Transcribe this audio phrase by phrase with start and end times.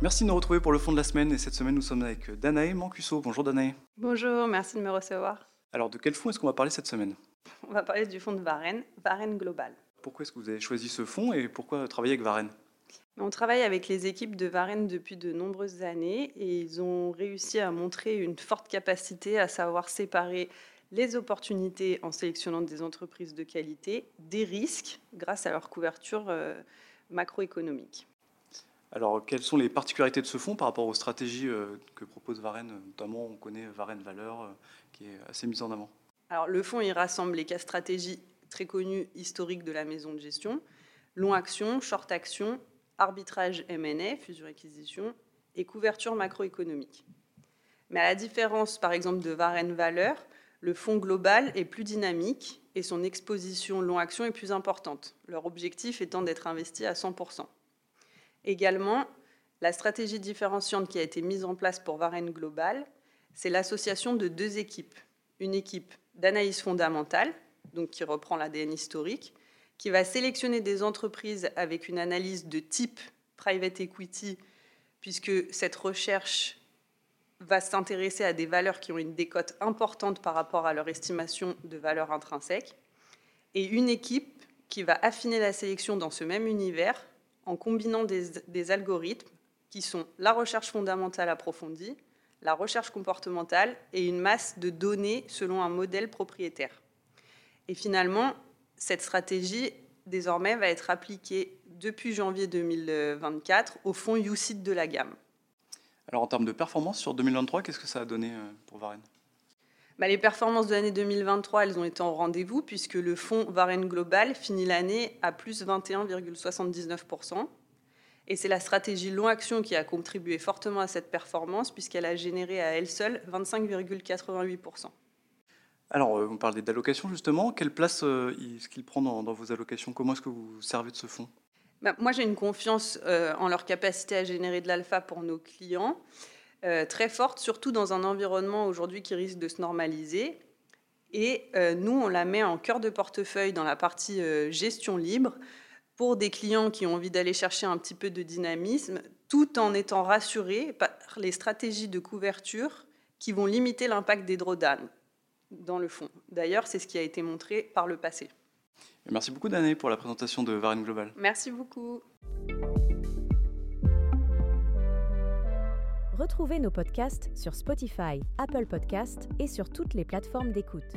[0.00, 1.32] Merci de nous retrouver pour le fond de la semaine.
[1.32, 3.20] Et cette semaine, nous sommes avec Danae Mancuso.
[3.20, 3.74] Bonjour Danae.
[3.96, 5.48] Bonjour, merci de me recevoir.
[5.72, 7.16] Alors, de quel fonds est-ce qu'on va parler cette semaine?
[7.68, 9.72] On va parler du fonds de Varenne, Varenne Global.
[10.00, 12.50] Pourquoi est-ce que vous avez choisi ce fonds et pourquoi travailler avec Varenne
[13.18, 17.58] On travaille avec les équipes de Varenne depuis de nombreuses années et ils ont réussi
[17.58, 20.48] à montrer une forte capacité à savoir séparer
[20.92, 26.54] les opportunités en sélectionnant des entreprises de qualité des risques grâce à leur couverture euh,
[27.10, 28.06] macroéconomique.
[28.92, 32.40] Alors, quelles sont les particularités de ce fonds par rapport aux stratégies euh, que propose
[32.40, 32.80] Varenne?
[32.86, 34.48] Notamment, on connaît Varenne Valeur, euh,
[34.92, 35.90] qui est assez mise en avant.
[36.30, 40.18] Alors, le fonds, il rassemble les cas stratégies très connues historiques de la maison de
[40.18, 40.62] gestion,
[41.14, 42.58] long action, short action,
[42.96, 45.14] arbitrage M&A, fusion-acquisition,
[45.54, 47.04] et couverture macroéconomique.
[47.90, 50.16] Mais à la différence, par exemple, de Varenne Valeur,
[50.60, 55.46] le fonds global est plus dynamique et son exposition long action est plus importante, leur
[55.46, 57.46] objectif étant d'être investi à 100%.
[58.44, 59.06] Également,
[59.60, 62.86] la stratégie différenciante qui a été mise en place pour Varenne Global,
[63.34, 64.94] c'est l'association de deux équipes.
[65.40, 67.32] Une équipe d'analyse fondamentale,
[67.74, 69.34] donc qui reprend l'ADN historique,
[69.78, 73.00] qui va sélectionner des entreprises avec une analyse de type
[73.36, 74.38] private equity,
[75.00, 76.58] puisque cette recherche
[77.40, 81.56] va s'intéresser à des valeurs qui ont une décote importante par rapport à leur estimation
[81.62, 82.74] de valeur intrinsèque,
[83.54, 87.06] et une équipe qui va affiner la sélection dans ce même univers
[87.48, 89.28] en combinant des, algorithmes
[89.70, 91.96] qui sont la recherche fondamentale approfondie,
[92.42, 96.82] la recherche comportementale et une masse de données selon un modèle propriétaire.
[97.66, 98.34] Et finalement,
[98.76, 99.72] cette stratégie,
[100.04, 105.14] désormais, va être appliquée depuis janvier 2024 au fonds UCIT de la gamme.
[106.08, 109.00] Alors en termes de performance sur 2023, qu'est-ce que ça a donné euh, pour Varenne
[109.98, 113.86] bah, les performances de l'année 2023, elles ont été en rendez-vous puisque le fonds Varenne
[113.88, 117.48] Global finit l'année à plus 21,79%.
[118.28, 122.14] Et c'est la stratégie long action qui a contribué fortement à cette performance puisqu'elle a
[122.14, 124.86] généré à elle seule 25,88%.
[125.90, 127.52] Alors, euh, on parlait d'allocation justement.
[127.52, 129.92] Quelle place euh, est-ce qu'il prend dans, vos allocations?
[129.92, 131.28] Comment est-ce que vous servez de ce fonds?
[131.80, 135.38] Bah, Moi, j'ai une confiance euh, en leur capacité à générer de l'alpha pour nos
[135.38, 135.98] clients.
[136.64, 140.40] Euh, très forte, surtout dans un environnement aujourd'hui qui risque de se normaliser.
[141.12, 144.96] Et euh, nous, on la met en cœur de portefeuille dans la partie euh, gestion
[144.96, 145.34] libre
[145.94, 149.72] pour des clients qui ont envie d'aller chercher un petit peu de dynamisme, tout en
[149.72, 152.86] étant rassurés par les stratégies de couverture
[153.20, 154.88] qui vont limiter l'impact des drawdowns
[155.50, 156.08] dans le fond.
[156.30, 158.28] D'ailleurs, c'est ce qui a été montré par le passé.
[159.10, 161.12] Merci beaucoup, Dané, pour la présentation de Varenne Global.
[161.16, 162.02] Merci beaucoup.
[166.18, 170.96] Retrouvez nos podcasts sur Spotify, Apple Podcasts et sur toutes les plateformes d'écoute.